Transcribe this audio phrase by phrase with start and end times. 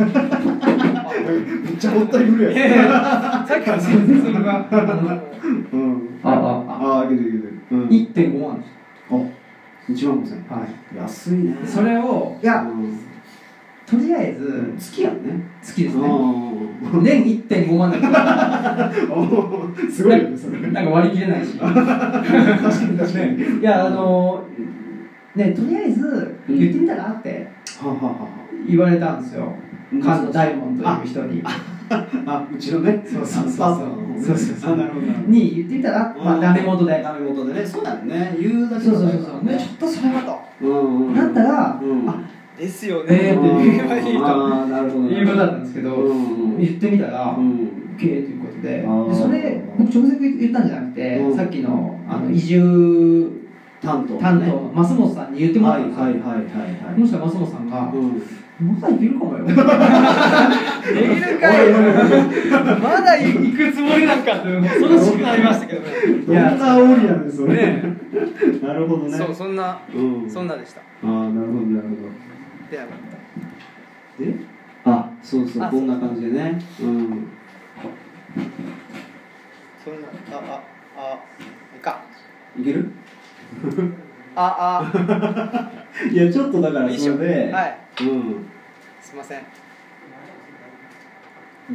[0.00, 3.46] めっちゃもったいぶるやん。
[3.46, 5.22] さっきから全然それがあの
[5.72, 8.70] うんああああいけるいけるうん1.5万です
[9.10, 9.14] あ
[9.88, 12.98] 1万5000はい安いねそれをいやうん
[13.86, 22.22] とりあえずうん月やんね月ですねう年1.5万だからんすごいよねそれなんか割り切れないし確か
[22.90, 24.44] に確かにいやあの
[25.36, 27.48] ねとりあえず言ってみたらって
[27.80, 28.28] はははは
[28.68, 31.42] 言われたんですようん菅野大門という人に。
[32.26, 33.04] あうちのね。
[33.04, 34.24] そうそうそうそう。
[34.24, 34.74] そうそうそう。
[34.74, 35.06] あなるほど。
[35.26, 37.02] に言ってみたらまあダメ元で。
[37.02, 37.66] ダメ元でね。
[37.66, 38.36] そうだよね。
[38.38, 39.44] 言うだけそうそうそうねそう。
[39.44, 40.66] ねちょっとそれはと。
[40.66, 42.08] うんうんなったらうん。
[42.08, 42.22] あ
[42.56, 43.04] ですよね。
[43.04, 44.26] って言えばいいと。
[44.26, 51.36] ああなるほどいうことだったんですけどうん言ってみたらうん OK ということでそれ僕直接言ったんじゃなくてうん。
[51.36, 53.39] さっきのあの移住
[53.82, 54.18] 担当。
[54.18, 54.46] 担当。
[54.46, 56.22] の増本さんに言ってもらはいったんです。
[56.24, 56.98] よはいはいはいはい。
[56.98, 58.22] もしかしたら増本さんがうん。
[58.60, 59.44] まだいけるかもよ。
[59.46, 59.64] できる
[61.40, 61.72] かい
[62.78, 65.88] まだ行くつもりなんか恐ろしくなりましたけどね。
[66.26, 66.42] どんな
[66.76, 67.82] 煽りやねんそれね
[68.62, 69.16] なるほどね。
[69.16, 70.30] そうそんなうん。
[70.30, 70.80] そんなでした。
[70.80, 71.96] ああなるほどなるほ
[72.70, 72.96] でなかっ
[74.20, 74.34] どで？
[74.84, 76.58] あそうそうあこんな感じでね。
[76.82, 77.08] うん。
[77.08, 77.84] た
[79.82, 80.62] そんなああ
[80.98, 81.18] あ
[81.74, 82.02] いいか
[82.60, 82.90] いける？
[84.36, 85.70] ああ。
[86.10, 87.52] いやちょっとだからそれで。
[87.52, 87.78] はい。
[88.02, 88.46] うん。
[89.00, 89.40] すいません。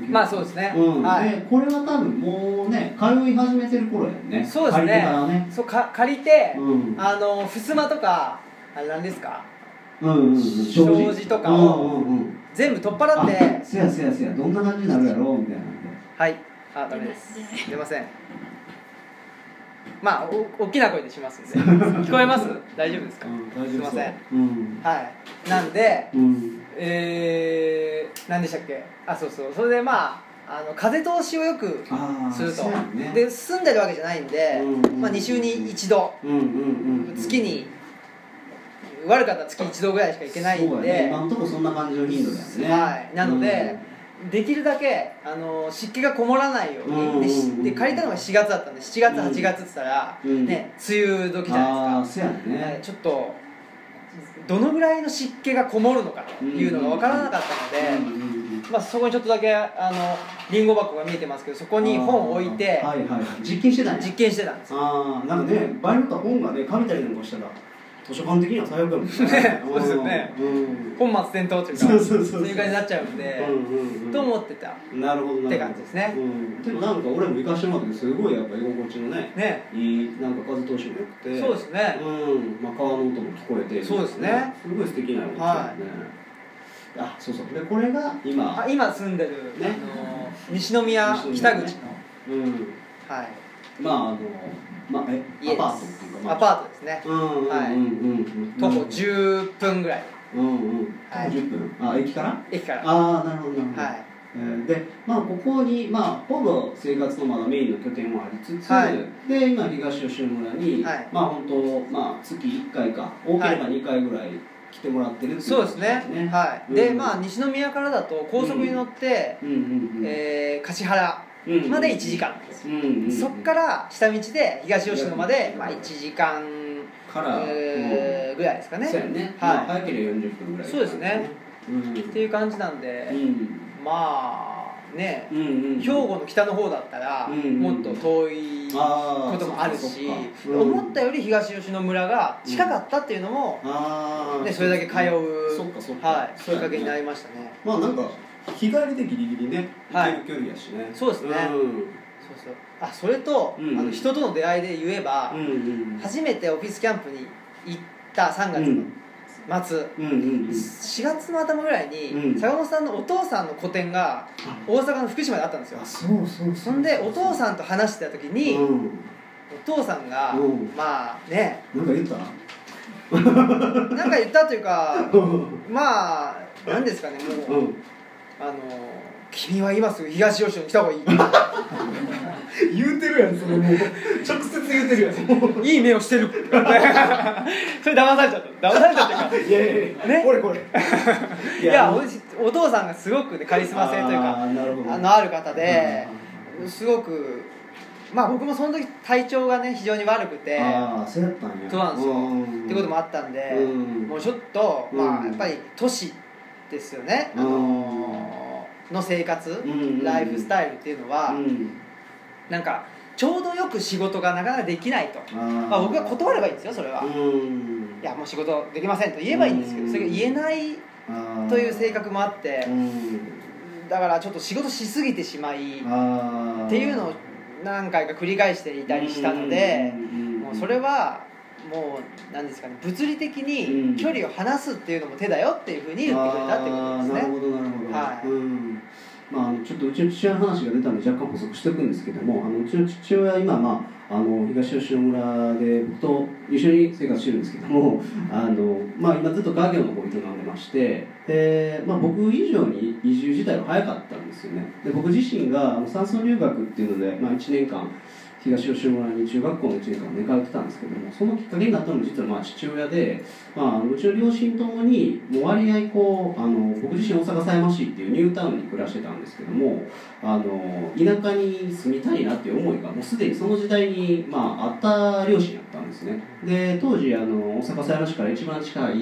[0.10, 0.74] まあそうですね。
[0.76, 1.02] うん。
[1.04, 1.30] はい。
[1.30, 4.44] でこれは多分もうね通い始めてる頃やんね。
[4.46, 4.88] そうですね。
[4.88, 5.48] 借りてからね。
[5.50, 6.96] そうか借りてうん。
[6.98, 8.40] あの襖とか
[8.76, 9.42] あれ何ですか？
[10.02, 10.42] うんうんうん。
[10.42, 12.38] 障子とかをうんうんうん。
[12.54, 13.60] 全部取っ払あって。
[13.64, 14.32] せやせやせや。
[14.34, 15.34] どんな感じになるやろ？
[15.34, 15.62] うみたいな
[16.18, 16.36] はい。
[16.74, 17.38] あダメです。
[17.70, 18.04] 出ません
[20.06, 21.58] まあお大きな声でしますんで。
[21.58, 22.48] 聞こえます？
[22.78, 23.28] 大丈夫ですか？
[23.28, 24.14] うん大すいません。
[24.32, 24.80] うん。
[24.84, 25.50] はい。
[25.50, 26.62] なんでうん。
[26.78, 28.84] えー、何でしたっけ？
[29.08, 29.54] あそうそう。
[29.56, 31.84] それでまああの風通しをよく
[32.32, 32.72] すると。
[33.16, 36.14] で住んでるわけじゃないんで、うんまあ、2週に1度。
[36.24, 36.44] うんうんうん
[37.10, 37.16] うん。
[37.16, 37.66] 月に
[39.08, 41.08] 悪かったら月1度ぐらいしか行けないんで、ね。
[41.10, 42.72] 今のとこそんな感じの頻度だよね。
[42.72, 43.16] はい。
[43.16, 43.76] なので、
[44.32, 49.20] できるだけあの湿気がこもらないように、うんでしで借りたのが4月だったんで7月うん。
[49.28, 50.46] 8月って言ったら、うん。
[50.46, 52.64] ね梅雨時じゃないですか、ね。
[52.64, 53.34] はいちょっと
[54.48, 58.26] どのぐらいの湿気がこもるのかというのが分からなかったので、うんうんう
[58.68, 60.18] んまあ、そこにちょっとだけあの
[60.52, 63.22] リンゴ箱が見えてますけどそこに本を置いてはいはいはい。
[63.44, 64.02] 実験してたんや。
[64.02, 64.80] 実験してたんですよ。
[64.80, 67.38] ああなんかね場合によっては本がね噛みたりなんかした。
[67.38, 67.52] ら
[68.08, 69.12] 図書館的には最悪やもんね。
[69.18, 70.34] そうですよね。
[70.40, 70.96] うん。
[70.98, 73.48] 本末転倒というかそういう感じになっちゃうんで、
[74.14, 74.74] と思ってた。
[74.94, 76.14] なるほどって感じですね。
[76.16, 79.64] うん、でもなんか俺も行かしてもらったけどすごいやっぱ居心地のねね。
[79.74, 81.42] いいなんか風通しも良くて。
[81.42, 82.00] そうですね。
[82.00, 82.64] うん。
[82.64, 83.84] まあ、川の音も聞こえて。
[83.84, 84.54] そうですね。
[84.62, 86.16] すごい素敵なお家だよね、
[87.00, 87.48] あそうそう。
[87.54, 88.62] でこれが今。
[88.62, 89.78] あ今住んでる、ね。
[89.84, 91.82] あの西宮北口の、
[92.30, 92.42] うん。
[93.08, 93.28] はい、
[93.82, 94.20] まああの
[94.90, 95.62] まあえ家です。
[95.62, 97.02] アパートっていうか、まあ、アパートですね。
[97.06, 98.54] うんうんうんうんうん。
[98.60, 100.04] 徒歩10分ぐらい。
[100.36, 100.52] うんう
[100.84, 101.30] んはい。
[101.32, 101.76] 10分。
[101.80, 102.42] あ駅から？
[102.52, 102.82] 駅から。
[102.86, 104.04] ああなるほどなるほど、はい。
[104.38, 108.98] えーでまあここにまあほぼ生活のまだメインの拠点もありつつ、はい。
[109.30, 111.08] で今東吉野村に、はい。
[111.12, 114.32] まあ本当まあ月1回か多ければ2回ぐらい
[114.72, 116.30] 来てもらってるっていそうですね。
[116.32, 116.76] はい、うん。
[116.76, 121.18] でまあ西宮からだと高速に乗って、うんえー橿原。
[121.20, 121.25] うん
[121.70, 122.30] まで1時間。
[122.30, 122.36] な
[123.08, 126.44] んそっから下道で東吉野まで、まあ、1時間、
[128.36, 128.88] ぐらいですかね。
[128.88, 128.98] はい。
[129.40, 131.30] まあ、早ければ40分ぐらいそうですね。
[131.70, 133.60] うんっていう感じなんで、うん。
[133.84, 134.52] ま
[134.94, 140.10] あね兵庫の北の方だったらうんもっと遠いこともあるし
[140.48, 146.08] 思ったより東吉野村が近かったっていうのも、ああね、それだけ通うそっかそっか。
[146.08, 147.54] はい、きっかけになりましたね。
[147.64, 148.10] まあなんか
[148.54, 150.14] 日帰りでギリギリねはい。
[150.20, 150.92] 行ける距離やしね。
[150.94, 151.30] そうですね。
[151.30, 151.36] うん。
[151.40, 151.58] そう
[152.44, 152.56] そう。
[152.80, 153.80] あそれと、うん。
[153.80, 155.44] あの人との出会いで言えば、うんう
[155.96, 157.28] ん初めてオフィスキャンプに
[157.66, 157.82] 行っ
[158.14, 158.60] た3月
[159.48, 160.16] の末、うんうんう
[160.48, 160.50] ん。
[160.50, 162.40] 4月の頭ぐらいに、うん。
[162.40, 164.28] 坂本さんのお父さんの個展が
[164.68, 165.80] 大阪の福島であったんですよ。
[165.82, 168.90] あそうそうそんでお父さんと話してた時に、うん。
[169.54, 170.72] お父さんが、うん。
[170.76, 171.64] まあね。
[171.74, 172.18] なんか言った？
[173.12, 175.48] なんか言ったというかうん。
[175.70, 177.18] まあ何ですかね
[177.50, 177.76] もう、うん
[178.40, 178.54] あの
[179.32, 181.00] 君は今すぐ東吉野に来た方がいい。
[182.74, 183.76] 言うてるやんそれもう。
[183.76, 183.78] 直
[184.42, 185.16] 接言うてるやん。
[185.66, 186.30] いい目をしてる。
[187.84, 188.68] それ騙されちゃった。
[188.70, 189.36] 騙されちゃったか。
[189.36, 190.24] いやいやいやね？
[190.26, 190.62] これこれ。
[191.62, 196.08] いやおお父さんがすごくねカリスマ性というかあのある方で
[196.68, 197.44] すごく
[198.14, 200.58] まあ僕もその時体調がね非常に悪くて
[201.08, 201.56] そうやったんや。
[201.70, 206.14] そうなんですよんってこともあったんでうんもうちょっとまうんあやっぱり都市
[206.70, 207.32] ですよね。
[207.36, 207.50] あうの
[208.92, 209.64] んの生活、
[210.04, 211.70] ライフスタイルっていうのは、うん。
[212.50, 212.86] なんか
[213.16, 220.78] ちょうどよく仕事がなかなかできないと、まあ、僕は断ればいいんですよそれは、ういんやもう仕事できませんと言えばいいんですけどうんそれが言えない
[221.50, 223.20] という性格もあってうん
[223.90, 227.14] だからちょっと仕事しすぎてしまいっていうのを
[227.64, 229.94] 何回か繰り返していたりしたので
[230.44, 231.25] もうそれは
[231.70, 233.92] もう何ですかね物理的うん。
[233.96, 238.28] に距離を離すっていうのも手だよっていうふうに言ってくれたってことですあーなるねほどなるほど、はい。
[238.28, 238.82] うん。
[239.32, 254.64] まああの、ちょっとうちの父親の話が出たので若干補足しておくんですけどもあのうちの父親は今、まあ、あの東吉野村で僕と一緒に生活してるんですけどもあの、まあ、今ずっと家業の方を営んでましてで、まあ、僕以上に移住自体は早かったんですよね。
[254.84, 257.90] で僕自身が山村留学っていうので、まあ、1年間
[258.46, 263.24] 東吉村に中学校の1年間寝通ってたんですけどもそのきっかけになったのも実はまあ父親で、
[263.56, 269.82] まあ、うちの両親ともにもう割合こうあの僕自身大阪狭山市っていうニュータウンに暮らしてたんですけども
[270.22, 276.22] あの田舎に住みたいなっていう思いがもうすでにその時代に、まあ、あった両親やったんですね。
[276.46, 278.96] で当時あの大阪狭山市から一番近い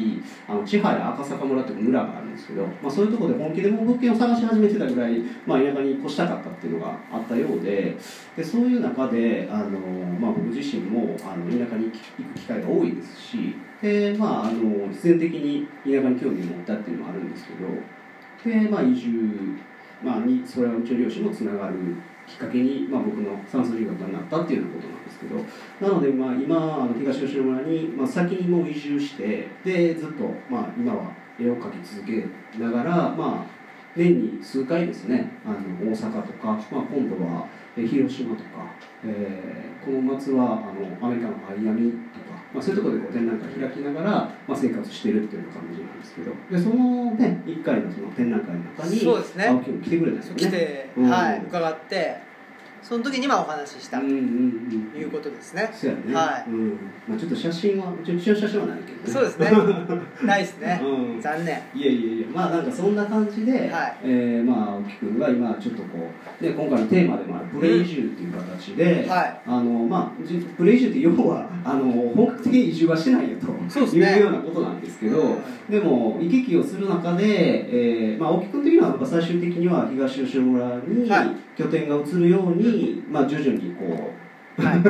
[0.47, 7.97] あの千早赤坂村っていう村があるんですけど、まあ、そういうところで本気でも物件を探し始めてたぐらい、まあ、田舎に越したかったっていうのがあったようで
[8.37, 19.57] でそういう中であの、まあ、僕自身もあの田舎に行く機会が多いですしで、まあ、あの必然的に田舎に興味を持ったっていうのもあるんですけどで、まあ、移住、
[20.03, 21.75] まあ、にそれはうちの両親もつながる
[22.27, 32.25] きっかけに、まあ、僕の算数留学になったっていうようなことなんですけどなので、まあ、今あの東吉野村に、まあ、先にもう移住してでずっと、まあ、今は絵を描き続け
[32.57, 33.45] ながら、まあ、
[33.95, 38.73] 年に数回ですねあの大阪とか、まあ、今度は広島とか、
[39.05, 44.11] えーこの夏はあのアメリカのマイアミとか、まあ、そういうところでこう展覧会開きながら、
[44.47, 46.31] まあ、生活してるっていうような感じなんですけど。
[46.49, 50.39] でそのね1回のその展覧会の中に青木君来てくれたんですよね。
[50.39, 51.09] 来て、うん。
[51.09, 52.17] はい、伺って
[52.83, 54.19] その時にまあお話ししたとうんうんう
[54.97, 55.01] ん。
[55.01, 56.49] いうことですね、そうやね、はい。
[56.49, 56.69] うん。
[57.07, 59.13] まあ、ちょっと写真はうちの写真はないけどね。
[59.13, 59.51] そうですね。
[60.23, 61.21] ないですね、うん。
[61.21, 61.61] 残念。
[61.73, 62.27] いやいやいや。
[62.33, 63.57] まあなんかそんな感じで、は
[63.87, 63.97] い。
[64.03, 66.09] えーまあ青木君が今ちょっとこ
[66.41, 69.41] う、ね、今回のテーマでもあるプレイ移住っていう形で、はい。
[69.47, 73.47] あのまあ、じプレイ移住って要は あの本格的に移住はしてないよと
[73.79, 75.35] いうようなことなんですけど、うん。
[75.69, 84.23] でも行き来をする中で、えーまあ、青木君的にはやっぱ最終的には東吉野村にはい拠点が移るように、まあ、徐々にこう
[84.61, 84.83] はい。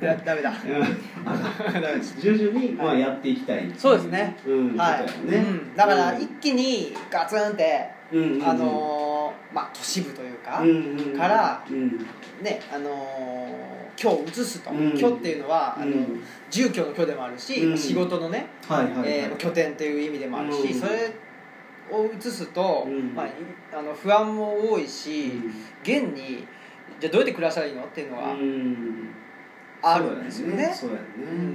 [0.00, 0.50] だ ダメだ。
[0.50, 0.80] うん。
[1.82, 2.18] ダメです。
[2.20, 3.70] 徐々に、まあ、やっていきたい。
[3.76, 5.36] そうですね、うんはい、ね。
[5.36, 8.48] うん、だから一気にガツンって、うんうんうん。
[8.48, 11.18] あのーまあ都市部というか、うんうんうん。
[11.18, 11.98] からうん。
[12.42, 14.96] ねあのー居を移すと、うん。
[14.96, 16.22] 居っていうのは、あのうん。
[16.50, 17.76] 住居の居でもあるし、うん。
[17.76, 20.80] 仕事のね、はいはいはい、えー拠点っていう意味でもあるし、うん。
[20.80, 21.10] それ
[21.90, 23.14] を移すと、うん。
[23.14, 23.32] まあ、い
[23.72, 25.32] あの不安も多いし、
[25.82, 26.46] 現に
[27.00, 27.84] じゃあどうやって暮らしたらいいの？
[27.84, 29.08] っていうのはうん。
[29.80, 30.74] あるんですよね。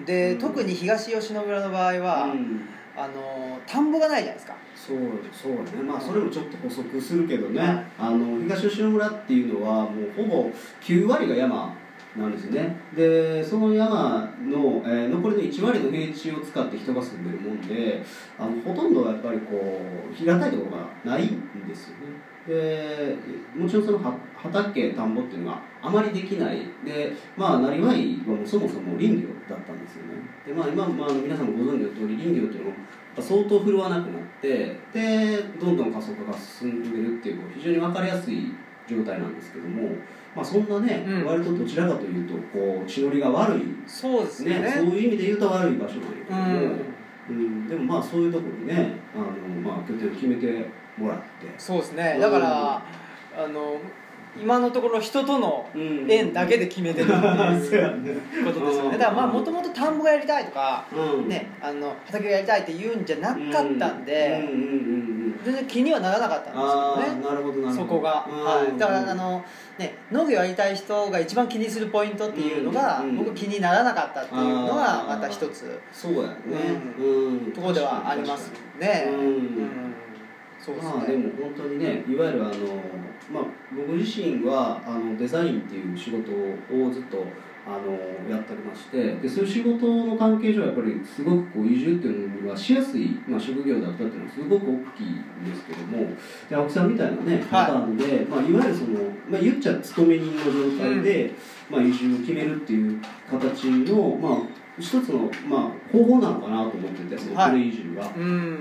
[0.06, 2.62] で、特に東吉野村の場合は、うん。
[2.96, 4.56] あの田んぼがないじゃないですか。
[4.76, 4.98] そう
[5.32, 5.82] そうやね。
[5.84, 10.52] まあそれもちょっと補足するけどね、はいあの東吉野村っていうのはもうほぼ
[10.82, 11.76] 9割が山
[12.16, 12.76] なんですね。
[12.96, 18.04] でその山の、えー残りの1割の平地を使って人が住んでるもんで
[18.38, 19.82] あのほとんどやっぱりこ
[20.12, 22.34] う平たいところがないんですよね。
[22.48, 23.16] で
[23.56, 24.00] もちろんその
[24.36, 26.60] 畑田んぼっていうのがあまりできない。
[26.86, 30.14] でまあなりわいはもうそもそも林業だったんですよね。
[30.46, 32.78] でまあ今、まあ、皆さんご存知の通り林業っていうのも
[33.20, 38.52] 相当振るわなくなってでどんどん加速化が進んでるっていうこう非常に分かりやすい
[38.88, 39.90] 状態なんですけども、
[40.36, 41.26] まあ、そんなね、うん。
[41.26, 43.62] 割とどちらかというとこう血のりが悪い。
[43.86, 44.60] そうですね。
[44.60, 45.96] ねそういう意味で言うと悪い場所
[46.30, 46.82] なんやけうども、ん、
[47.30, 47.68] うん。
[47.68, 49.26] でもまあそういうところにねあの、
[49.62, 50.66] まあ、拠点を決めて
[50.98, 51.26] もらって、
[51.58, 52.18] そうですね。
[52.20, 52.82] だから、
[53.36, 53.78] あの
[54.36, 56.08] 今のところ人とのうん。
[56.10, 58.14] 縁だけで決めてるっていうね
[58.44, 58.98] ことですよね。
[58.98, 61.28] だからまあもともと田んぼがやりたいとか、うん。
[61.28, 64.93] ね、あの畑がやりたいって言うんじゃなかったんで、うん
[65.44, 67.24] 全然気にはならなかったんですけどね。
[67.24, 67.74] なるほどど。
[67.74, 68.44] そこが、うん。
[68.44, 69.44] はい、だからあの、
[69.78, 73.18] ね、農業やりたい人が一番気にするポイントっていうのが、うん。
[73.18, 75.80] 僕気にならなかったっていうのがまた一つ。
[75.92, 76.36] そうやね。
[76.98, 77.52] ううん。
[77.52, 79.06] ところではありますね。
[79.10, 79.94] うんうん。
[80.60, 80.94] そうですね。
[80.94, 82.54] まあでも本当にねいわゆるあの、
[83.32, 83.44] まあ、
[83.76, 87.26] 僕自身はあのデザインっていう仕事をずっと
[87.66, 87.94] あの
[88.30, 96.10] やっておりましてでそういう仕事の関係上やっぱりすごくこう移住っていうのはしやすい、まあ、職業だったっていうのはすごく大きいんですけども
[96.50, 101.32] で青木さんみたいなねパターンで、いまあ、いわゆるその、まあ、言っちゃ勤め人の状態で、
[101.70, 103.02] まあ、移住を決めるっていう
[103.32, 107.52] 形の、まあ、一つの、まあ、方法なのかなと思っててそのはい。
[107.52, 108.12] プレイ移住が。
[108.16, 108.54] ううん。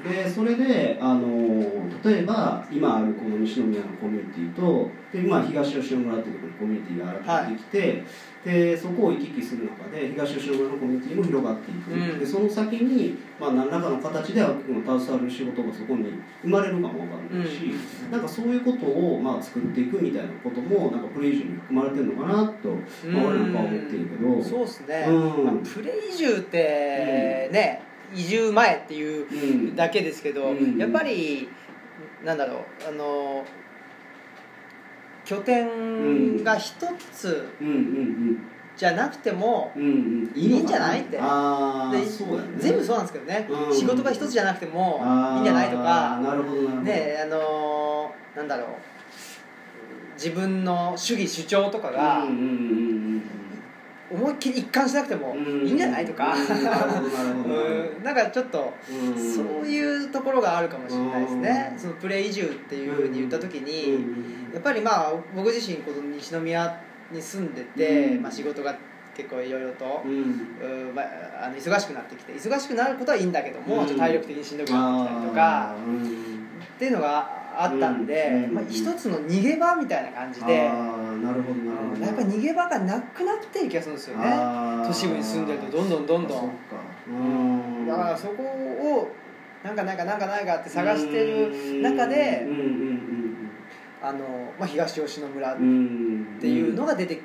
[0.00, 1.60] ん、でそれであの
[2.04, 8.04] 例えば今あるこの西宮のコミュニティとで今東吉野村っていうところにコミュニティが新たにできて、
[8.44, 12.18] でそこを行き来する中で東吉野村のコミュニティも広がっていく、うん。
[12.20, 17.74] でその先に、まあ、何らかの形で青木君の携わる仕事がそこに生まれるかもわからないし、
[18.10, 22.68] なんかそういうことを、まあ、作っていくみたいなこともなんかプレイジュに含まれてるのかなと、
[23.08, 24.42] まあ、俺なんかは思ってるけど。
[24.42, 27.82] そうですね、うんまあプレイ移住ってね、
[28.14, 30.78] 移住前っていううんだけですけど、うん。
[30.78, 31.48] やっぱり
[32.24, 33.44] なんだろうあの
[35.24, 36.74] 拠点が一
[37.12, 37.48] つ
[38.76, 41.18] じゃなくても、いいんじゃないって。
[42.58, 43.74] 全部そうなんですけどね、うん。
[43.74, 45.00] 仕事が一つじゃなくても
[45.36, 46.18] いいんじゃないとか。
[46.82, 48.68] ねあのなんだろう。
[50.14, 52.26] 自分の主義主張とかが
[54.10, 55.66] 思いっきり一貫しなくてもうん。
[55.66, 56.38] いいんじゃないとか、う
[58.00, 58.04] ん。
[58.04, 59.18] な んかちょっとうん。
[59.18, 61.78] そういうところがあるかもしれないですね、うん。
[61.78, 63.64] そのプレイ移住っていうふうに言った時うん。
[63.64, 63.94] に、
[64.52, 66.80] やっぱりまあ僕自身この西宮
[67.12, 68.22] に住んでて、うん。
[68.22, 68.74] まあ、仕事が
[69.16, 70.12] 結構いろいろと、うん。
[70.12, 70.94] うん。
[70.94, 73.86] まあ、あの忙しくなってきて忙しくなることはいいんだけども、うん。
[73.86, 75.74] ちょっと体力的にしんどくなってきたりとか
[76.76, 78.54] っていうのがあったんで、うん。
[78.54, 80.70] まあ、一つの逃げ場みたいな感じで、
[81.20, 82.02] なるほどなるほど。
[82.02, 84.24] やっぱり逃げ場がなくなっている気がするんですよね。
[84.86, 86.50] 都市部に住んでるとどんどんどんどん。
[87.08, 87.12] う
[87.84, 87.86] ん。
[87.86, 89.10] だからそこを
[89.62, 92.46] なんかなんかなんかないかって探してる中で
[94.02, 97.20] あの、まあ、東吉野村っていうのが出て,、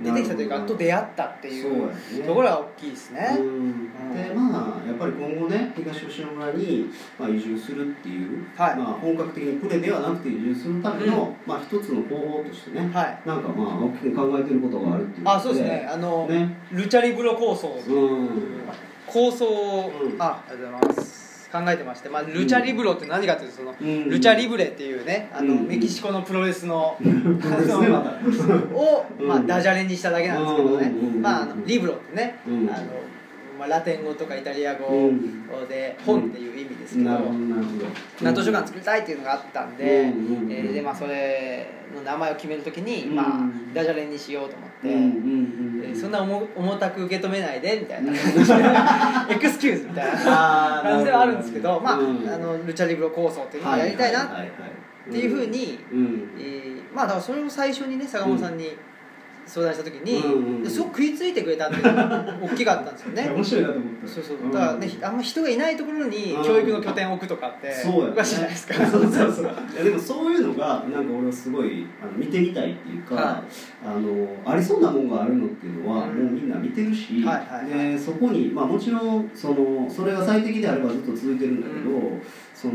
[0.00, 3.36] 出てきたというかと出会ったっていそうところが大きいですね。
[3.38, 3.90] うん。
[4.14, 6.86] でまあやっぱり今後ね東吉野村に、
[7.18, 8.76] まあ、移住するっていう、はい。
[8.76, 13.22] まあ、本格的にプレではなくて移住するための、まあ、一つの方法としてねはい。
[13.24, 15.88] なんかまあ青木君考えてることがあるっていうあそうですね。
[15.90, 16.56] あの、ね。
[16.72, 17.68] ルチャリブロ構想。
[17.68, 18.28] うん。
[19.06, 20.20] 構想を、うん。
[20.20, 21.23] あありがとうございます
[21.54, 24.10] 考えてまして、まあ、ルチャリブロって何かというとその、うん。
[24.10, 25.68] ルチャリブレっていうねあの、うん。
[25.68, 26.96] メキシコのプロレスの
[28.74, 31.22] を、まあ、うんダジャレにしただけなんですけどね、うん。
[31.22, 32.68] まあ、あのリブロってね、うん。
[32.68, 32.86] あの
[33.64, 35.48] まあ、ラテン語とかイタリア語うん。
[35.68, 43.14] で本っていう意味ですけど、な図書館作りたいっていうのがあったんで,、えーでまあ、それの名前を決めるときに、うん。
[43.16, 43.26] まあ、
[43.72, 48.12] ダジャレにしようと思って、えーそんな重重たく受け止めないでみたいな。
[48.12, 50.82] 感じでエクスキューズみたいな。
[50.82, 52.28] 感じではあるんですけどまあ,、うん。
[52.28, 54.28] あのルチャリブロ構想っていうのをやりたいなっ
[55.10, 56.30] ていうふうに、うん。
[56.38, 58.76] えーまあだからそれを最初にね坂本さんに
[59.46, 63.30] 相談した時に、うんうんですごく食いついてくれたっていうのが 大きかったんですよね。
[63.34, 64.08] 面白いなと思った。
[64.08, 64.36] そうそう。
[64.38, 66.44] うんだからね、あんま人がいないところにうん。
[66.44, 68.12] 教育の拠点を置くとかってそうやね。
[68.12, 68.74] おかしいじゃないですか。
[68.86, 69.84] そうそうそう。
[69.84, 73.42] でもそういうのがなんか俺はすごいあの見てみたいっていうか、は
[73.84, 76.24] あのありそうなもんがあるのっていうのは、うん。
[76.24, 77.92] もうみんな見てるし、はいはいはい。
[77.92, 82.00] でそこに、まあ、もちろんそのそれが最適であればずっと続いてるんだけど、う
[82.54, 82.72] その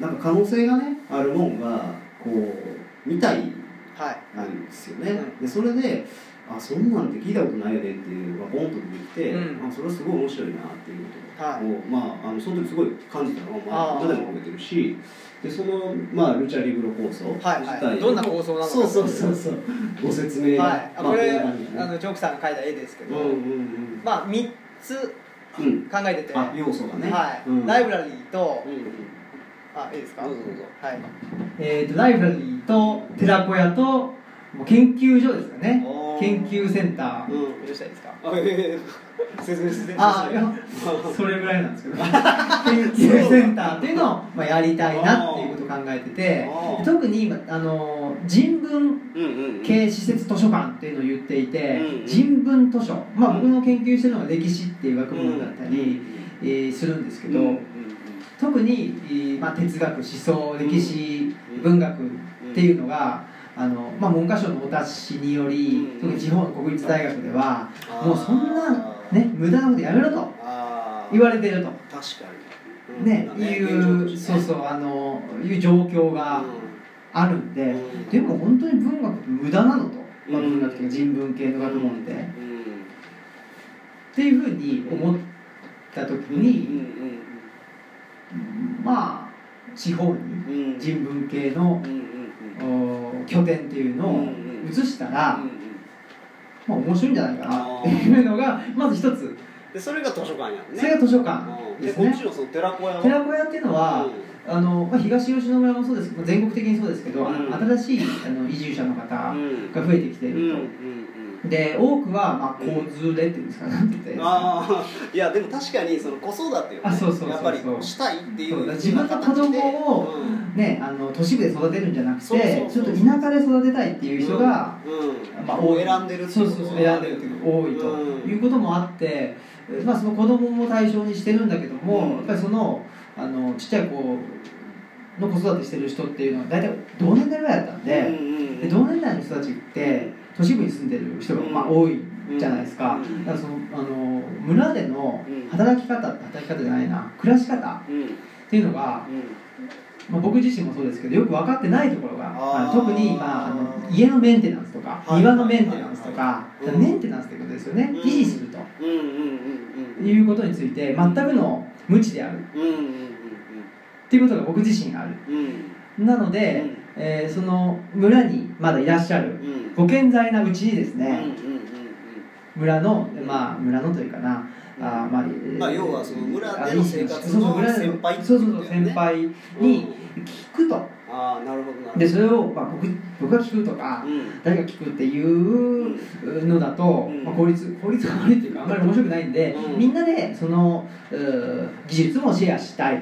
[0.00, 3.57] なんか可能性がねあるもんがこう見たい
[3.98, 4.36] はい。
[4.36, 6.04] なんですよね、うんでそれで
[6.50, 9.68] あそんなんて聞いたことないよねっていうのがボンと出てきて、うん。
[9.68, 11.62] あそれはすごい面白いなっていうことを、はい。
[11.90, 14.96] まあ、あのその時すごい感じたのは、まあ、今でも覚えてるし
[15.42, 18.00] でその、まあ、ルチャリブロ構想自はい体、はい。
[18.00, 18.66] どんな構想なのか。
[18.66, 19.58] そうそうそうそう。
[20.02, 21.40] ご説明が、はい、あまあこれ、ね。
[21.76, 24.50] あのチョークさんが描いた絵ですけど、うんうんまあ3
[24.80, 25.14] つ
[25.58, 25.82] うんうん。
[25.90, 27.10] 考えてて、あ要素がね。
[27.10, 27.48] はい。
[27.48, 27.66] うん。
[27.66, 28.80] ライブラリーと、うんうん
[29.78, 30.22] あいいですか？
[30.24, 30.62] どうぞどうぞ。
[30.80, 30.98] はい。
[31.58, 34.14] えー、とライブラリーと寺子屋とも
[34.62, 35.84] う研究所ですかね。
[36.20, 37.32] 研究センター。
[37.32, 38.14] うんどうしたらいいですか？
[38.24, 38.78] あいやいやいや
[39.42, 40.52] 説明してあいや。
[41.14, 41.96] それぐらいなんですけど。
[42.02, 42.04] 研
[42.92, 46.48] 究センターっていうのを、まあ、やりたいなっていうことを考えてて
[46.84, 48.94] 特に今あの人文うんうん
[49.56, 56.00] うん系施設図書館っていうのを言っていて、うん人文図書、まあ、僕の研究してるのが歴史っていう学問だったり、
[56.42, 57.58] えーするんですけど、うんうん
[58.38, 61.62] 特に、えーまあ、哲学思想歴史、うん。
[61.62, 63.24] 文学っていうのが、
[63.56, 66.00] あのまあ、文科省のお達しにより、うん。
[66.00, 67.68] 特に地方の国立大学では、
[68.04, 70.32] もうそんな、ね、無駄なことやめろと
[71.10, 73.04] 言われてると、確かに。
[73.04, 73.58] ねうんい
[74.14, 76.42] うそうそうあのいう状況が
[77.12, 78.08] あるんで、うん。
[78.08, 79.90] でも本当に文学って無駄なのと、
[80.28, 82.24] まあ、うん文学というか人文系の学問って、っうん。
[84.14, 85.16] ていうふうに思っ
[85.92, 87.18] た時に、うん
[88.82, 90.14] まあ地方
[90.46, 91.82] に人文系の
[93.26, 94.28] 拠点っていうのを
[94.68, 95.40] 移したら、
[96.66, 99.36] まあ、面白いんじゃないかなっていうのがまず一つ。
[99.72, 100.62] でそれが図書館やんね。
[100.74, 102.06] それが図書館うんですね。
[102.06, 104.06] でこっちの寺子屋は寺子屋っていうのは、
[104.46, 107.54] あのまあ、東吉野村もそうですけど全国的にそうですけど、うん。
[107.54, 109.72] 新しいあの移住者の方がうん。
[109.72, 117.30] 増えてきているうんうんうんで多くはまあ子連れっていうんですかなんて言ったああいやでも確かにその子育てを、ね、あそうそうそうそう。
[117.30, 120.38] やっぱりしたいっていう自分の子供をうん。
[120.56, 125.46] ね、あの都市部で育てるんじゃなくてちょっと田舎で育てたいっていう人が、うん。
[125.46, 129.36] まあ、もう選んでるってそうそうそう選んでるっていうか多いとうんいうこともあって、
[129.84, 132.16] まあ、その子供も対象にしてるんだけども、うん。
[132.16, 132.82] やっぱりその
[133.16, 134.18] あのちっちゃい子
[135.20, 138.18] の子育てしてる人っていうのは大体同年代ぐらいだったんで,、うんう
[138.54, 138.60] ん。
[138.60, 142.00] で同年代の人たちって都市部に住んでる人がまあ多い
[142.38, 143.24] じゃないですか,、うん。
[143.26, 145.48] だからそのあの村でのうん。
[145.50, 147.10] 働き方働き方じゃないな。
[147.18, 148.10] 暮らし方っうん。
[148.48, 149.02] ていうのが
[150.10, 155.20] まあ、僕自身もそうですけどよく分かってないところが特に、まあ、あの家のメンテナンスとか、はい。
[155.20, 156.46] 庭のメンテナンスとか、
[156.78, 158.00] メンテナンスってことですよね、うん。
[158.00, 158.58] 維持すると。
[158.80, 158.96] うんうん
[160.00, 162.38] うんいうことについて全くの無知である。
[162.38, 162.42] っ
[164.08, 165.14] ていうことが僕自身ある。
[165.98, 166.06] うん。
[166.06, 166.64] なので、
[166.98, 169.52] えーその村にまだいらっしゃるうん。
[169.52, 171.26] うんご健在なうちにですうんうんね、
[172.56, 174.44] 村のまあ村のというかな
[174.80, 179.32] あーまあ、えーまあ要はその村での生活のそうそう村での先輩そうそうそう先輩うん。
[179.60, 179.86] に
[180.52, 180.98] 聞くと。
[181.10, 181.98] ああなるほどなるほど。
[182.00, 182.86] でそれを、まあ、僕
[183.20, 184.42] 僕が聞くとか、うん。
[184.42, 185.96] 誰が聞くっていう
[186.46, 187.22] のだと、うん。
[187.24, 189.78] まあ、効率効率が悪いっていうかあんまり面白くないんで、うん。
[189.78, 190.86] みんなでその
[191.86, 193.00] 技術もシェアしたい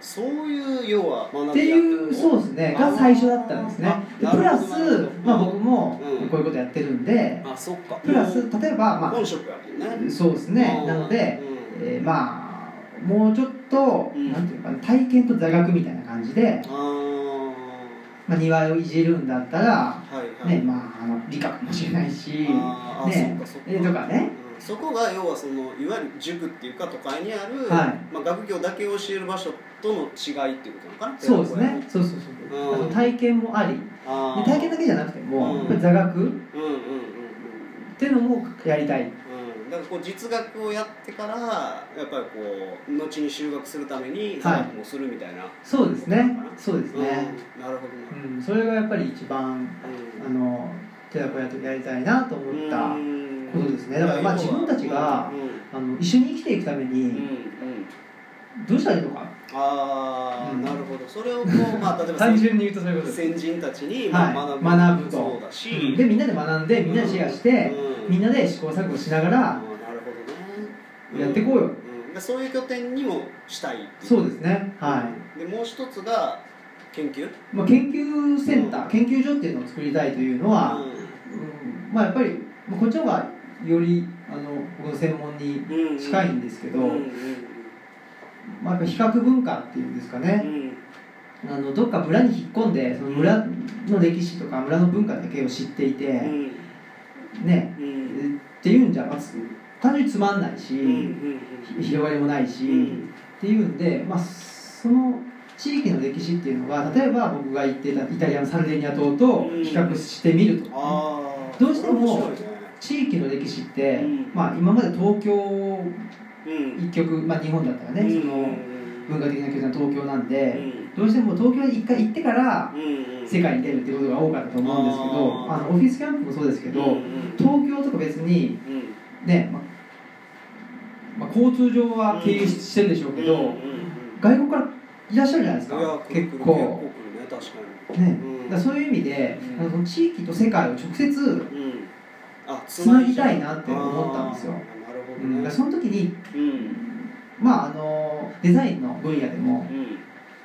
[0.00, 2.76] そういう要は学てびやってるいうそうですね。
[2.78, 3.94] が最初だったんですね。
[4.18, 7.96] プラスまあ、僕もうんこういうことやってるんであそっか。
[7.96, 10.10] プラス例えば、ま本職やもんあ、ね。
[10.10, 10.78] そうですね。
[10.80, 10.86] うん。
[10.86, 11.40] なので、
[11.80, 11.86] うん。
[11.86, 12.50] えーまあ
[13.06, 14.32] もうちょっと、うん。
[14.32, 17.52] なんていうのかな体験と座学みたいな感じで、あ
[18.26, 20.02] まあ、庭をいじるんだったら
[20.46, 22.48] ねまあ、あの理科かもしれないし
[23.06, 23.38] ね。
[23.82, 24.30] とかね。
[24.34, 28.14] うんそこが要はそのいわゆる塾っていうか都会にある、はい。
[28.14, 31.18] まあ、学業だけを教える場所との違いっていうことなのかな？
[31.18, 31.86] そうですね。
[31.88, 32.12] そうそう
[32.50, 32.86] そう、う。
[32.86, 32.90] ん。
[32.92, 33.80] 体験もあり。
[34.06, 35.80] あ体験だけじゃなくても、うん。
[35.80, 36.40] 座学っうんうんうんうん。
[37.98, 39.02] ていうのもやりたい。
[39.02, 39.70] うん。
[39.70, 44.40] だからこう実学をやってからやっぱりこう後に修学するためにはい。
[44.40, 46.36] 座学もするみたいな、そうですね。
[46.56, 47.02] そうですうん。
[47.02, 48.24] ね、なるほどな。
[48.36, 48.42] うん。
[48.42, 49.68] それがやっぱり一番
[50.24, 50.70] あの
[51.10, 52.94] 寺子屋とやりたいなと思った
[53.50, 53.98] ことですね。
[53.98, 55.30] だからまあ自分たちが
[55.72, 57.12] あの一緒に生きていくために
[58.66, 59.30] どうしたらいいのか。
[59.52, 60.62] ああ、うん。
[60.62, 61.08] なるほど。
[61.08, 63.22] それをこうまあ 例えば単純に言うとそういうことです。
[63.22, 64.34] 先人たちにはい。
[64.34, 65.10] まあ学ぶ,、学ぶと。
[65.10, 65.96] そうだし、うん。
[65.96, 67.72] でみんなで学んでみんなでシェアして、
[68.08, 68.10] うん。
[68.10, 69.66] みんなで試行錯誤しながらなるほ
[71.14, 71.24] どね。
[71.24, 71.70] やっていこうよ、
[72.16, 74.74] うそういう拠点にもしたいそうですね。
[74.78, 76.40] はい、でもう一つが
[76.92, 77.28] 研究？
[77.52, 81.94] まあ、研究センター、研究所っていうのを作りたいというのは、うん。
[81.94, 83.26] まあやっぱりまあこっちの方が
[83.64, 86.78] よりあの僕の専門にうん近いんですけど、
[88.62, 91.50] まあ、比較文化っていうんですかうね、ん。
[91.50, 93.46] あのどっか村に引っ込んでその村
[93.88, 96.52] の歴史とか村の文化だけを知っていて、うん。
[97.44, 97.74] ね。
[97.78, 98.40] うん。
[98.58, 99.38] っていうんじゃまず
[99.80, 100.78] 単純につまんないし、
[101.80, 103.14] 広がりもないし、うん。
[103.38, 105.18] っていうんで、まあ、その
[105.56, 110.70] 地域の歴史っていうのが例えば僕が行ってたイタリアのサルデーニャ島と比較してみると、
[111.58, 112.30] どうしても
[112.80, 114.30] 地域の歴史って、うん。
[114.34, 116.88] まあ、今まで東京うん。
[116.88, 118.20] 一極、まあ、日本だったらね、うん。
[118.22, 118.34] その
[119.08, 120.94] 文化的な拠点は東京なんで、うん。
[120.96, 122.72] どうしても東京に一回行ってから
[123.26, 126.96] 世界に出るっていうことが多かったと思うんですけどあのオフィスキャンプもそうですけど、
[127.38, 129.26] 東京とか別にうん。
[129.26, 129.62] ね、まあ
[131.18, 133.54] まあ、交通上は経由してるでしょうけど、
[134.20, 134.68] 外国から
[135.10, 136.90] いらっしゃるじゃないですか結結構。
[137.96, 138.16] ね
[138.50, 139.60] だそういう意味で、うん。
[139.60, 141.46] あのその地域と世界を直接、
[142.66, 144.54] つなぎたいなって思ったんですよ。
[145.22, 146.76] うん、ねその時にうん。
[147.38, 149.98] まああのデザインの分野でもうん。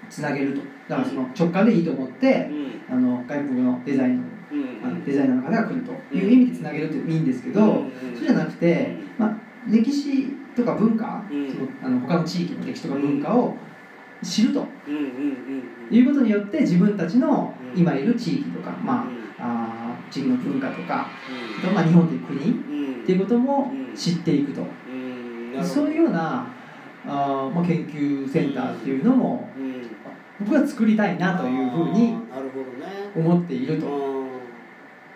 [0.09, 0.61] つなげると。
[0.87, 2.49] だからその直感でいいと思って
[2.89, 2.95] うん。
[2.95, 4.85] あの外国のデザインのうん。
[4.85, 7.91] あのデザイナーの方が来るという意味でつなげるっていいんですけど、うん。
[8.15, 9.37] そうじゃなくて、まあ、
[9.67, 11.69] 歴史とか文化、うん。
[11.83, 13.55] あの他の地域の歴史とか文化を
[14.23, 14.65] 知ると。
[15.91, 17.79] いうことによって自分たちのうん。
[17.79, 19.43] 今いる地域とか、まうん。
[19.43, 21.07] あ、あー地域の文化とか、
[21.67, 21.73] うん。
[21.73, 23.05] まあ、日本という国っうん。
[23.05, 23.95] ていうこともうん。
[23.95, 24.65] 知っていくと、
[25.63, 26.47] そういうような
[27.05, 29.81] あー、まあ、研究センターっていうのもうん。
[30.39, 32.15] 僕は作りたいなというふうに
[33.15, 34.24] 思っていると。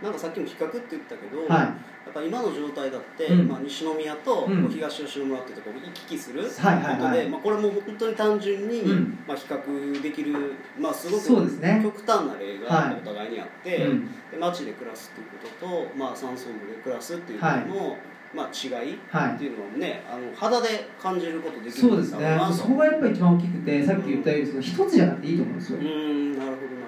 [0.01, 1.49] うんなんかさっきも比較って言ったけど、はい。
[1.49, 1.75] や
[2.09, 3.47] っぱ今の状態だって、うん。
[3.47, 4.69] まあ、西宮とうん。
[4.69, 7.17] 東吉野村っていうところを行き来することで、はいはい。
[7.17, 9.19] はいまあ、これも本当に単純に、うん。
[9.27, 11.81] まあ、比較できる、まあ、すごくそうですね。
[11.83, 17.97] 極端な例はいがお互いにあって、うんで町で暮らすっていうことと、まあ、山村部で暮らすっていうことの、
[18.33, 22.39] まあ、違いはいっていうのをねあの肌で感じることできるそうですね。
[22.53, 25.79] そこがやっぱり一番大きくてさっき言ったようにその一つじゃなくていいと思うんですよ。
[25.79, 26.79] うーんなるほど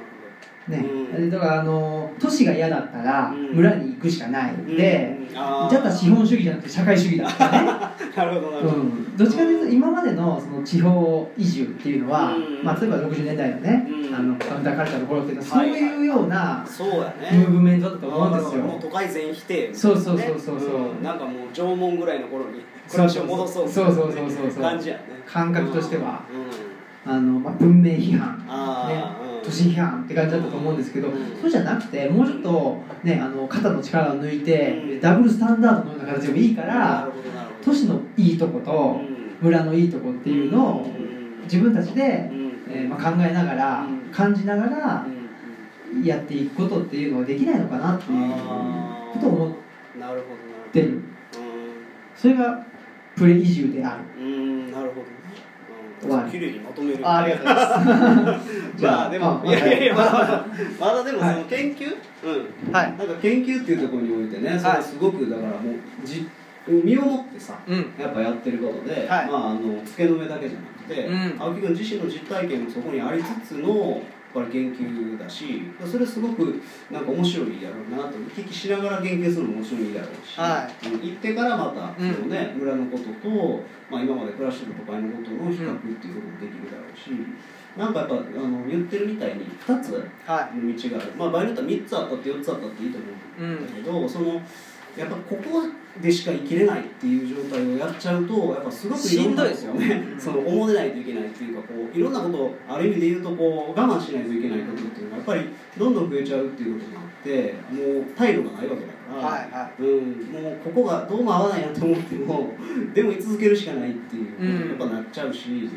[0.71, 0.85] ね、
[1.17, 1.29] うん。
[1.29, 3.55] だからあの都市が嫌だったらうん。
[3.55, 5.37] 村に行くしかないうん。
[5.37, 5.69] あー。
[5.69, 7.67] じゃあ資本主義じゃなくて社会主義だったね、
[8.15, 12.63] なるほどうん、どっちかというと今までのその地方移住っていうのは、うん。
[12.63, 14.15] まあ、例えば60年代のね、うん。
[14.15, 16.01] あのカウンターカルチャーの頃っていうのはそうはい。
[16.01, 16.65] うような
[17.31, 21.01] ムーブメントだったと思うんですよ、もう都会全否定、そうそうそうそうそう。
[21.01, 24.63] んなんかもう縄文ぐらいの頃に暮らしを戻そうそうそうそうそうそう。
[24.63, 25.01] 感じやね。
[25.25, 26.23] 感覚としては。
[27.05, 27.13] うん。
[27.13, 28.43] あの、まあ、文明批判。
[28.47, 35.01] あーうん都市批判って感じだったと思うんですけど、うんそうじゃなくてもうちょっと、ね、あの肩の力を抜いて、うん。
[35.01, 37.09] ダブルスタンダードのような形でもいいかなら
[37.63, 39.37] 都市のいいとことうん。
[39.41, 41.41] 村のいいとこっていうのをうん。
[41.43, 42.53] 自分たちで、うん。
[42.69, 44.11] えーまあ、考えながらうん。
[44.11, 46.03] 感じながらうん。
[46.03, 48.33] やっていくことっていうのはできないのかなっていう
[49.13, 49.55] ことを思っ
[49.99, 50.23] なるる
[50.71, 51.01] てる
[52.15, 52.65] それが
[53.15, 54.03] プレ移住である。
[54.71, 55.20] なるほど
[56.29, 57.07] 綺麗にまとめる。
[57.07, 58.49] あありがとうございます。
[58.77, 60.45] じゃあまあでもあいやいやいやまだは
[60.79, 61.95] まだでもその研究？
[62.23, 62.73] うん。
[62.73, 62.97] はい。
[62.97, 66.27] なんか研究っていうところにおいてねそれすごくだからもうじ
[66.67, 67.93] 身をもってさうん。
[67.99, 69.27] やっぱやってることで、はい。
[69.27, 71.35] まあ、あの付け止めだけじゃなくて、うん。
[71.39, 74.01] 青木君自身の実体験もそこにありつつの
[74.33, 78.17] やっぱり研究だしそれすごくなんか面白いやろうなと。
[78.17, 87.11] 行き来しながら研究するのも面白いだろうし、はうん行ってからまたその、ね村のことと、まあ、今まで暮らしてる都会のことの比較っていうこともできるだろうし、
[87.77, 93.07] なんかやっぱあの言ってるみたいに2つはの道がある、まあ、場合によっては3つあったって4つあったっていいと思
[93.39, 94.41] うんだけど、その
[94.97, 95.63] やっぱここ
[96.01, 105.41] でしか生きれないっていう状態をやっちゃうとやっぱすごくいろんなことをね その思ってないといけないっていうかこういろんなことをある意味で言うとこう我慢しないといけないことっていうのがやっぱり
[105.77, 112.53] どんどん増えちゃうっていうことがあってもう態度がないわけだから、はいはうん、もうここがどうも合わないなと思っても
[112.93, 115.69] でも居続けるしかないっていうことにやっぱなっちゃうし。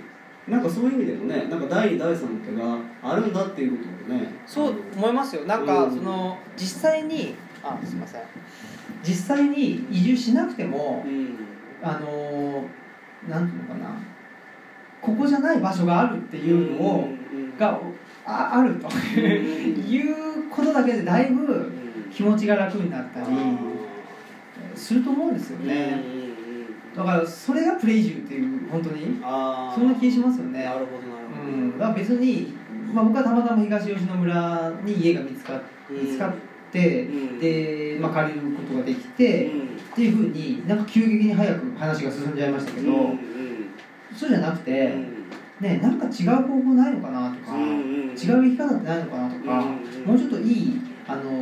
[0.47, 4.27] なんかそういう意味でもね、なんか第二第三の手があるんだっていうことをね。
[4.47, 8.23] そう思いますよなんかその実際にあすいません
[9.07, 11.37] 実際に移住しなくてもうん。
[11.83, 12.85] あのー
[13.29, 13.97] なんていうのかな。
[15.01, 17.09] ここじゃない場所があるっていうのを、
[17.59, 17.79] が
[18.27, 18.89] ああると。
[19.19, 21.71] いうことだけでだいぶ
[22.13, 23.27] 気持ちが楽になったり
[24.75, 26.03] すると思うんですよね。
[26.97, 30.65] だからそれがプレイジュっていう本当にあそんな気しますよね。
[30.65, 31.53] なるほどなるほど。
[31.53, 32.55] うん、だから別に、
[32.93, 42.93] まあ、僕はたまたま東吉野村に家が見つか見つかって、うんで、まあ、借りることができて、っていうふうになんか急激に早く話が進んじゃいましたけど、
[44.15, 44.95] そうじゃなくて、
[45.61, 51.41] ね、なんか違う方法ないのかなとか、違う生き方ってないのかなとか、うんもうちょっといいあの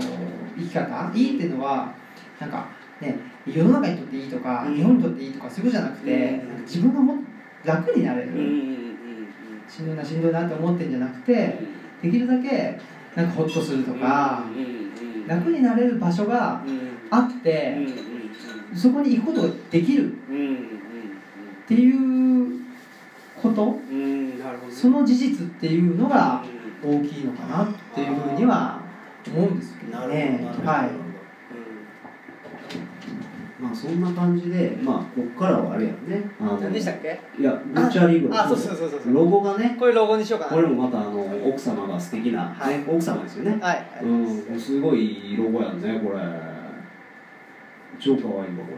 [0.56, 1.94] 生き方いいっていうのは
[2.38, 2.68] なんか
[3.00, 3.16] ね
[3.46, 4.76] 世の中にとっていいとか、うん。
[4.76, 7.14] 日本にとっていいとかそういうことじゃなくて、自分がも
[7.64, 8.30] 楽になれる、
[9.68, 11.58] しんどいなしんどいなって思ってんじゃなくて
[12.02, 12.78] できるだけ
[13.16, 14.44] なんかホッとするとか、
[15.26, 16.62] 楽になれる場所が
[17.10, 17.76] あって、
[18.74, 20.12] そこに行くことができる。
[20.12, 20.16] っ
[21.66, 22.60] ていう
[23.40, 23.78] こと。
[24.70, 26.44] その事実っていうのが
[26.82, 28.80] 大きいのかなっていうふうには
[29.28, 30.44] 思うんですけどね。
[30.64, 31.01] はい
[33.62, 36.28] まあそんな感じでまあこっからはあれやね。
[36.40, 37.20] あの何でしたっけ？
[37.38, 39.76] いやブッチャーリーグのあそうそうそうそうロゴがね。
[39.78, 40.52] これロゴにしようかな。
[40.52, 42.82] これもまたあの奥様が素敵な、ねはい。
[42.88, 43.58] 奥様ですよね。
[43.62, 43.86] はい。
[44.02, 44.60] うん。
[44.60, 46.18] すごいロゴやんねこれ。
[48.00, 48.72] 超可愛いわこ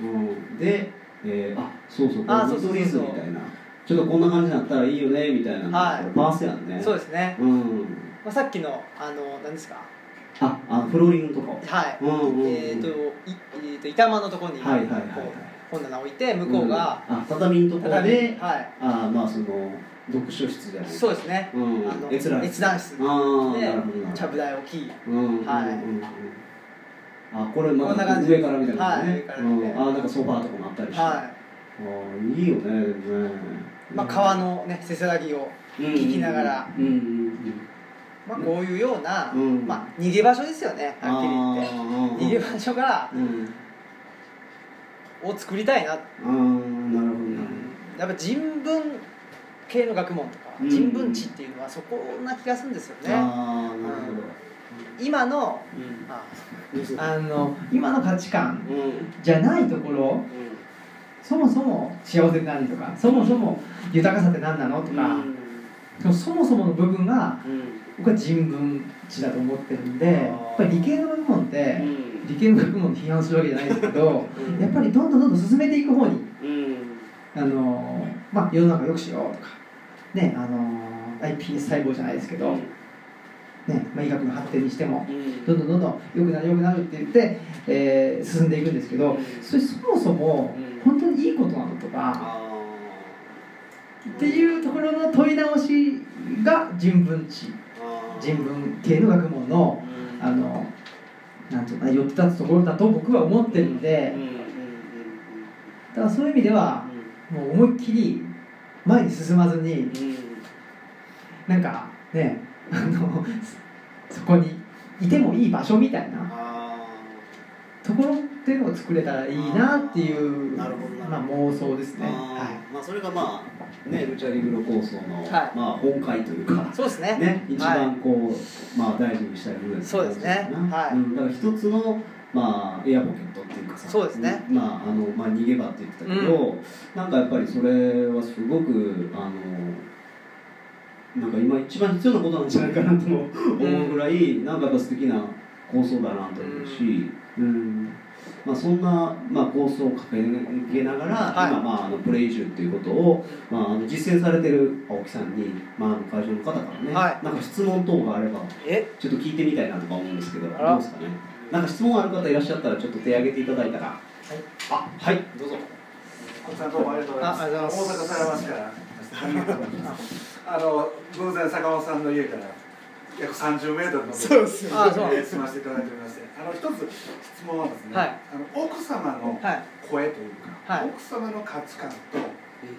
[0.00, 0.08] れ。
[0.08, 0.58] うん。
[0.58, 0.90] で、
[1.24, 2.86] えー、あそうそうこれあそうそうそう。
[2.86, 3.40] そみたいな。
[3.84, 6.04] ちょっとこんな感じになったらいいよねみたいな、はい。
[6.14, 6.80] パースやんね。
[6.80, 7.58] そうですね、うん。
[8.24, 9.76] まあ、さっきのあの何ですか？
[10.40, 11.52] ああのフローリングとか。
[11.66, 12.48] はい、うんうんうん。
[12.48, 12.92] えっ、とい
[13.26, 15.10] えー、と板間のところにはいはいはいはい。
[15.70, 18.70] 本棚置いて向こうが、うんあ畳のところ畳ではい。
[18.80, 19.44] あまあその
[20.12, 21.62] 読書室じゃないそうですね、うん。
[21.90, 22.60] あの閲覧室。
[22.98, 23.04] で
[24.14, 25.46] ちゃぶ台置きうんうんうんうん。
[25.46, 25.66] はい。
[27.32, 28.30] あこれまこんな感じ。
[28.32, 29.66] 上から見たいなはいね上から見て。
[29.70, 29.82] うん。
[29.82, 31.34] あなんかソファーとかもあったりして、は
[31.76, 37.13] あーいいよねでもねい、まあ、川のねせせらぎを聞きながら、うんうんうん
[38.26, 39.66] まあ、こういうような、うん。
[39.66, 42.24] まあ、逃げ場所ですよねはっきり言って。
[42.24, 43.52] 逃げ場所がうん。
[45.22, 46.34] を作りたいな、なるほど
[47.98, 48.82] やっぱ人文
[49.68, 50.68] 系の学問とか、うん。
[50.68, 53.14] 人文知っていうのはそこな気がするんですよね。
[53.14, 54.22] ああなるほど。
[54.98, 56.98] 今のうん。
[56.98, 59.22] あの今の価値観うん。
[59.22, 60.20] じゃないところ
[61.22, 63.58] そもそも幸せって何とかそもそも
[63.92, 65.16] 豊かさって何なのとか、
[65.98, 67.38] そのそもそもの部分が
[67.98, 71.82] 僕は人文知だと思ってるんでやっぱり理系の学問って
[72.26, 74.26] 理系の学問を批判するわけじゃないですけど
[74.60, 76.20] やっぱりどんどんどんどん進めていく方に
[77.36, 79.48] あの、まあ、世の中良くしようとか、
[80.14, 80.84] ねあの
[81.20, 82.56] iPS 細胞じゃないですけど
[83.66, 85.06] ねまあ、医学の発展にしても
[85.46, 90.54] どんどんどんどん良くなる良くなるって言って、えー、進んでいくんですけどそれそもそも
[90.84, 92.42] 本当にいいことなのとか
[94.06, 96.02] っていうところの問い直し
[96.42, 97.46] が人文知
[98.24, 99.82] 人文系の学問の
[100.20, 100.66] あの
[101.50, 104.14] なんていうか寄って立つところだと僕は思ってるので
[105.94, 106.86] だからそういう意味では
[107.30, 108.22] もう思いっきり
[108.86, 109.90] 前に進まずに
[111.46, 112.40] なんかね
[112.72, 113.24] あの
[114.08, 114.58] そこに
[115.00, 116.30] いてもいい場所みたいな
[117.82, 120.70] ところっていうのを作れたらいいなっていうまあ、
[121.22, 122.06] 妄想ですね。
[122.06, 122.74] はい。
[122.74, 127.16] まあ、それがまあねルチャリブロ構想の、はい、まあ、本会というかそうですね。
[127.18, 128.36] ね一番こう、はい、
[128.76, 132.02] まあ、大事にしたい部分そうですね、はい、うん、だから一つの
[132.34, 136.58] まあ、エアポケットっていうかさそうですね、まああのまあ、逃げ場って言ってたけど、うん、
[136.96, 145.24] なんかやっぱりそれはすごくあのなんか今一番必要なことなんじゃないかなと思うぐらい、うん、なんかやっぱ素敵な
[145.70, 147.88] 構想だなと思うし、うん、うん
[148.44, 158.40] まあ、そんな、まあ、構想を掲げながら、はい、今、まあ、あのプレイ移住っていうことを、まあ、あの実践されてる青木さんに、まあ、あの会場の方からね、はい、なんか質問等があれば
[158.98, 161.06] ちょっと聞いてみたいなとか思うんですけどどうですかね？
[161.50, 163.86] なんか質問ある方いらっしゃったらちょっと手挙げていただいたら。
[163.86, 164.00] はい。
[164.70, 165.24] あはい。
[165.38, 165.56] どうぞ。
[166.46, 167.76] 青木さんどうもありがとうございます。
[167.76, 168.72] 大阪狭山市から。
[170.46, 172.42] あの偶然坂本さんの家から
[173.20, 179.40] 約30メートルのそうですあそう住ませていただいておりましてあの一つ質問はですね、はい、あの奥様の
[179.90, 181.96] 声というか、はい、奥様の価値観と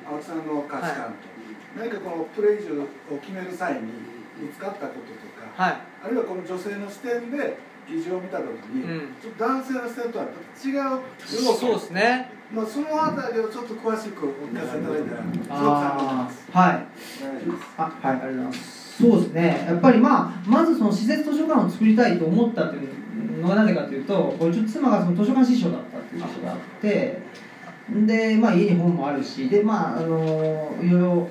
[0.06, 1.26] 青木さんの価値観と、
[1.78, 3.82] 何かこのプレイ中を決める際に
[4.38, 12.30] 見つかったこととか、はい、あるいはこの女性の視点で議事を見た時に、うん、ちょっと男性の視点とは違うそうですね。
[12.52, 16.06] まあ、そのあたりをちょっと詳しくお聞かせいただいたらすごく参考
[16.52, 16.86] はい。
[17.78, 19.66] あはいありがとうございますそうですね。
[19.68, 27.20] やっぱりまあまずその施設図書館を作りたいと思ったというのがなぜかというとこれちょっと妻がその図書館師匠だったっていうことがあって
[28.06, 31.30] でまあ家に本もあるしでまああのいろいろ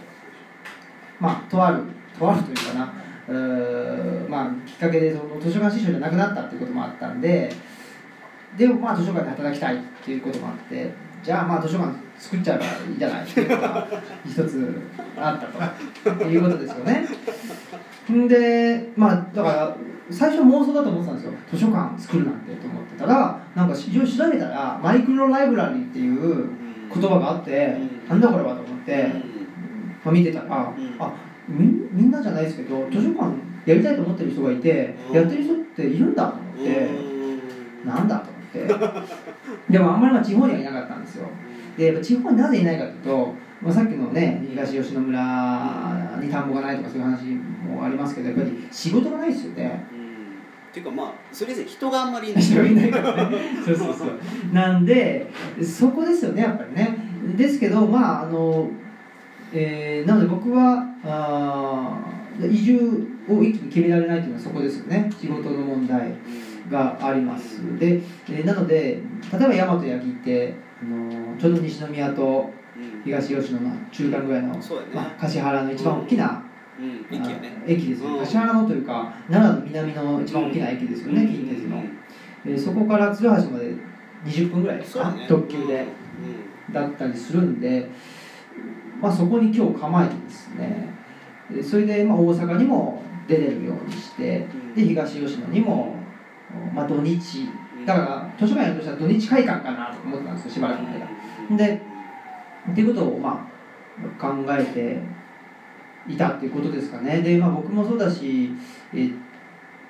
[1.18, 1.82] まあとある
[2.18, 2.94] とあるというかな
[3.28, 7.50] うまあきっかけでその図書館師匠じゃなくなったっていうこともあったんで
[8.58, 10.92] でもまあ図書館で働きたいっていうこともあって
[11.24, 13.88] じゃあまあ図書館作っちゃえばいいじゃないっていうのが
[14.26, 14.82] 一つ
[15.16, 17.08] あったということですよね。
[18.28, 19.76] でまあだから
[20.10, 21.32] 最初妄想だと思ってたんですよ。
[21.50, 26.50] 図書館作るなんてと思ってたらなんか非常に調べたらマイクロライブラリーっていう
[26.92, 27.74] 言葉があって
[28.06, 29.08] なんだこれはと思って、
[30.04, 31.12] まあ、見てたらあ
[31.48, 33.32] みみんなじゃないですけど図書館
[33.64, 36.88] やりたいと思ってる人がいてやってる人っているんだと思って
[37.86, 38.28] なんだと。
[38.28, 38.74] 思って。
[39.68, 41.26] でもあんまりまあ地方にはいなかったんですよ。
[41.76, 47.24] で地方になぜいないかというと、まあ、さっきのね東吉野村に田んぼがないとかそういう話
[47.68, 49.84] もありますけどやっぱり仕事がないですよね。
[50.70, 52.42] っていうかまあそれ以前人があんまりいない。
[52.42, 53.38] 人がいないからね。
[53.64, 54.08] そうそうそう。
[54.52, 55.30] なんで
[55.62, 56.96] そこですよねやっぱりね。
[57.36, 58.68] ですけどまああの
[59.52, 62.00] えー、なので僕はあ
[62.42, 65.10] 移住を一気に決められないというのはそこですよね。
[65.20, 66.12] 仕事の問題
[66.70, 67.60] があります。
[67.78, 72.50] で、えー、なので例えば大和八木ってあのちょうど西宮と
[73.04, 74.60] 東吉野の中間ぐらいの、ね、
[74.92, 76.42] まあ、橿原の一番大きな、
[76.78, 77.06] うん、
[77.66, 81.82] 駅,、ですよ、ね、橿原のというか奈良の南の一番大きな駅ですよね、近鉄の、
[82.44, 83.74] えー、そこから鶴橋まで
[84.24, 85.86] 20分ぐらいですか、ね、特急で、
[86.72, 87.88] だったりするんで、
[89.00, 90.94] まあ、そこに今日構えてですね。
[91.62, 95.93] それでまあ大阪にも出れるようにしてで東吉野にも、
[96.74, 97.48] まあ、土日。
[97.86, 100.88] だから図書館やるとしたら土日会館かなと思ってたんですよしばらくの
[101.50, 101.56] 間。
[101.56, 101.80] で
[102.72, 103.46] っていうことをま
[104.20, 104.98] あ考えて
[106.12, 107.20] いたっていうことですかね。
[107.20, 108.52] で、まあ、僕もそうだし、
[108.94, 109.10] えっ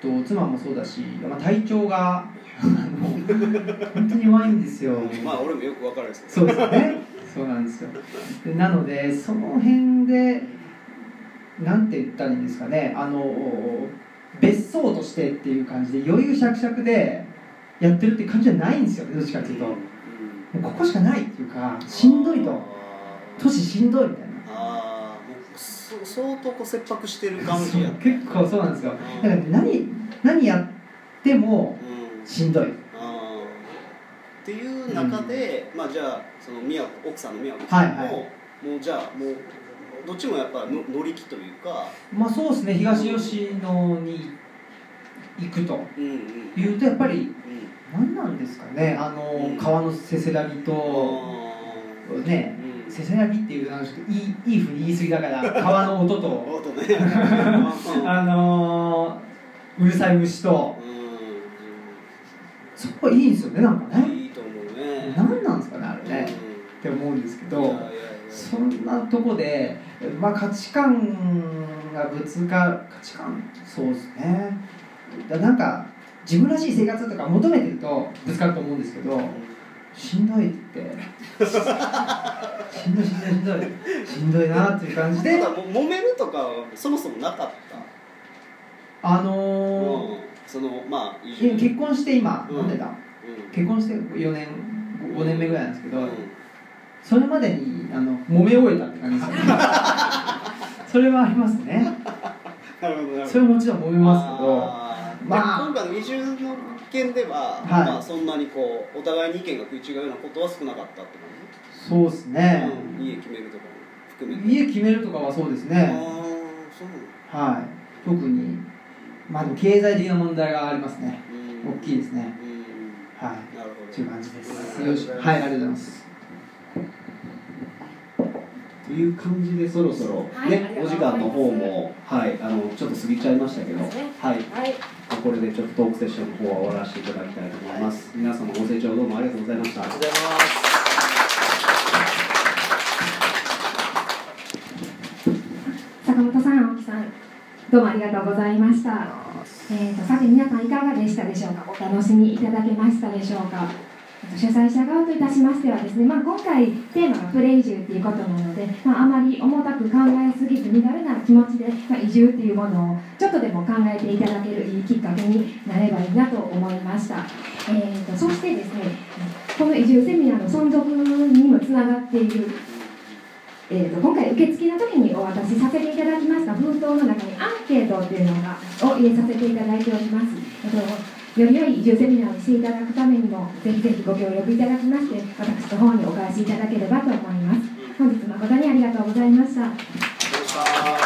[0.01, 2.25] と妻もそうだし、まあ、体調が
[2.61, 4.99] 本当に弱いんですよ。
[5.23, 7.01] まあ俺もよくわかるんですけどそうですね。
[7.33, 7.89] そうなんですよ。
[8.55, 10.43] なのでその辺で
[11.63, 12.93] なんて言ったらいいんですかね。
[12.95, 13.87] あの
[14.41, 17.25] 別荘としてっていう感じで余裕しゃくしゃくで
[17.79, 22.75] やってるって感じじゃないんですよどっちかっていうと、もうここしかないっていうかしんどいと。
[23.37, 24.33] 都市しんどいみたいな。
[24.47, 25.17] あ
[26.03, 28.93] 相当こう切迫してる感じや結構そうなんですよ。
[29.21, 29.89] だから何
[30.23, 31.77] 何やっても
[32.25, 32.73] しんどい、っ
[34.45, 38.11] ていう中で、うん、まあじゃあその宮奥さんの宮子さんも、はいは
[38.63, 39.35] い、もうじゃあもう
[40.05, 41.87] どっちもやっぱの乗り気というか。
[42.13, 44.31] まあそうですね東吉野に
[45.39, 45.79] 行くと。
[45.97, 47.33] いうとやっぱり
[47.93, 48.97] 何なんですかね。
[48.99, 51.45] あの、川のせせらぎと
[52.25, 52.55] ね、
[52.89, 56.63] せせらぎっていうのはちょっといいいいふうに言い過ぎだから 川の音と。
[58.05, 59.21] あの
[59.79, 60.77] うるさい虫と、
[62.75, 64.07] そこいいんですよねなんかね。
[64.13, 65.13] いいと思うね。
[65.15, 66.25] 何なんですかねあれね、
[66.79, 67.75] って思うんですけど
[68.35, 69.77] そんなとこで、
[70.19, 73.41] まあ、価値観がぶつか価値観？
[73.65, 74.57] そうですね。
[75.29, 75.85] だなんか
[76.29, 79.19] 自分らしい生活とか求めてるとぶつかると思うんですけど
[79.93, 80.81] しんどいって。
[81.45, 83.61] しんどいしんどいしんどい。
[84.05, 85.41] しんどいなっていう感じで。
[85.41, 87.49] 揉めるとかそもそもなかっ
[89.01, 89.07] た？
[89.07, 94.47] あのー、そのまあ結婚して今、うん、なんでだ、うん、結婚して4年
[95.15, 96.09] 5年目ぐらいなんですけど、うん、
[97.05, 99.41] それまでにあの揉め終えたって感じですよね。
[100.91, 101.93] それはありますね。
[102.81, 104.85] なるほどそれはもちろん揉めますけど。
[105.27, 106.35] まあ、今回の移住の
[106.91, 111.27] 件では、はい、まあ、そんなにこうお互いに意見が食い違うようなことは少なかったって感
[111.73, 113.63] じそうですね、うん、家決めるとか
[114.09, 114.47] 含めて？
[114.47, 115.93] 家決めるとかはそうですね。
[117.31, 117.63] は
[118.05, 118.07] い。
[118.07, 118.59] 特に
[119.29, 121.19] まあでも経済的な問題がありますね。
[121.65, 122.33] 大きいですね。
[123.19, 123.57] はい。
[123.57, 123.91] なるほど。
[123.91, 124.81] という感じです。
[124.81, 125.09] よし。
[125.09, 126.04] はいありがとうございます
[128.85, 132.37] という感じでそろそろね、はい、お時間の方もはい。
[132.39, 133.89] あのちょっと過ぎちゃいましたけど、ね、
[134.21, 134.75] はい、はい、
[135.23, 139.81] これでちょっとトークセッションの方は終わらせていただきたいと思います、はい、皆様ご清聴どうもありがとうございました。
[139.81, 140.45] ありがとうございます
[146.05, 147.13] 坂本さん青木さん
[147.71, 149.07] どうもありがとうございました。
[149.71, 151.65] えーと、さて皆さんいかがでしたでしょうか？
[151.67, 153.67] お楽しみいただけましたでしょうか？
[154.35, 167.25] 主催者側といたしましてはですね、まあ、今回テーマがプレイ移住っていうことなので、まあ、あまり重たく考えすぎず身軽な気持ちで、まあ、移住っていうものをちょっとでも考えていただけるいいきっかけになればいいなと思いました、
[167.69, 168.83] えーと、そしてですね
[169.57, 172.49] この移住セミナーの存続にもつながっている
[173.67, 180.27] えーと、今回受付の時にお渡しさせていただきました封筒の中にアンケートっていうのがを入れさせていただいております、
[180.65, 187.59] えーとより良い移住セミナーをしていただくためにもぜひぜひご協力いただきまして私の方にお返しいただければと思います。
[187.97, 191.04] 本日誠にありがとうございました。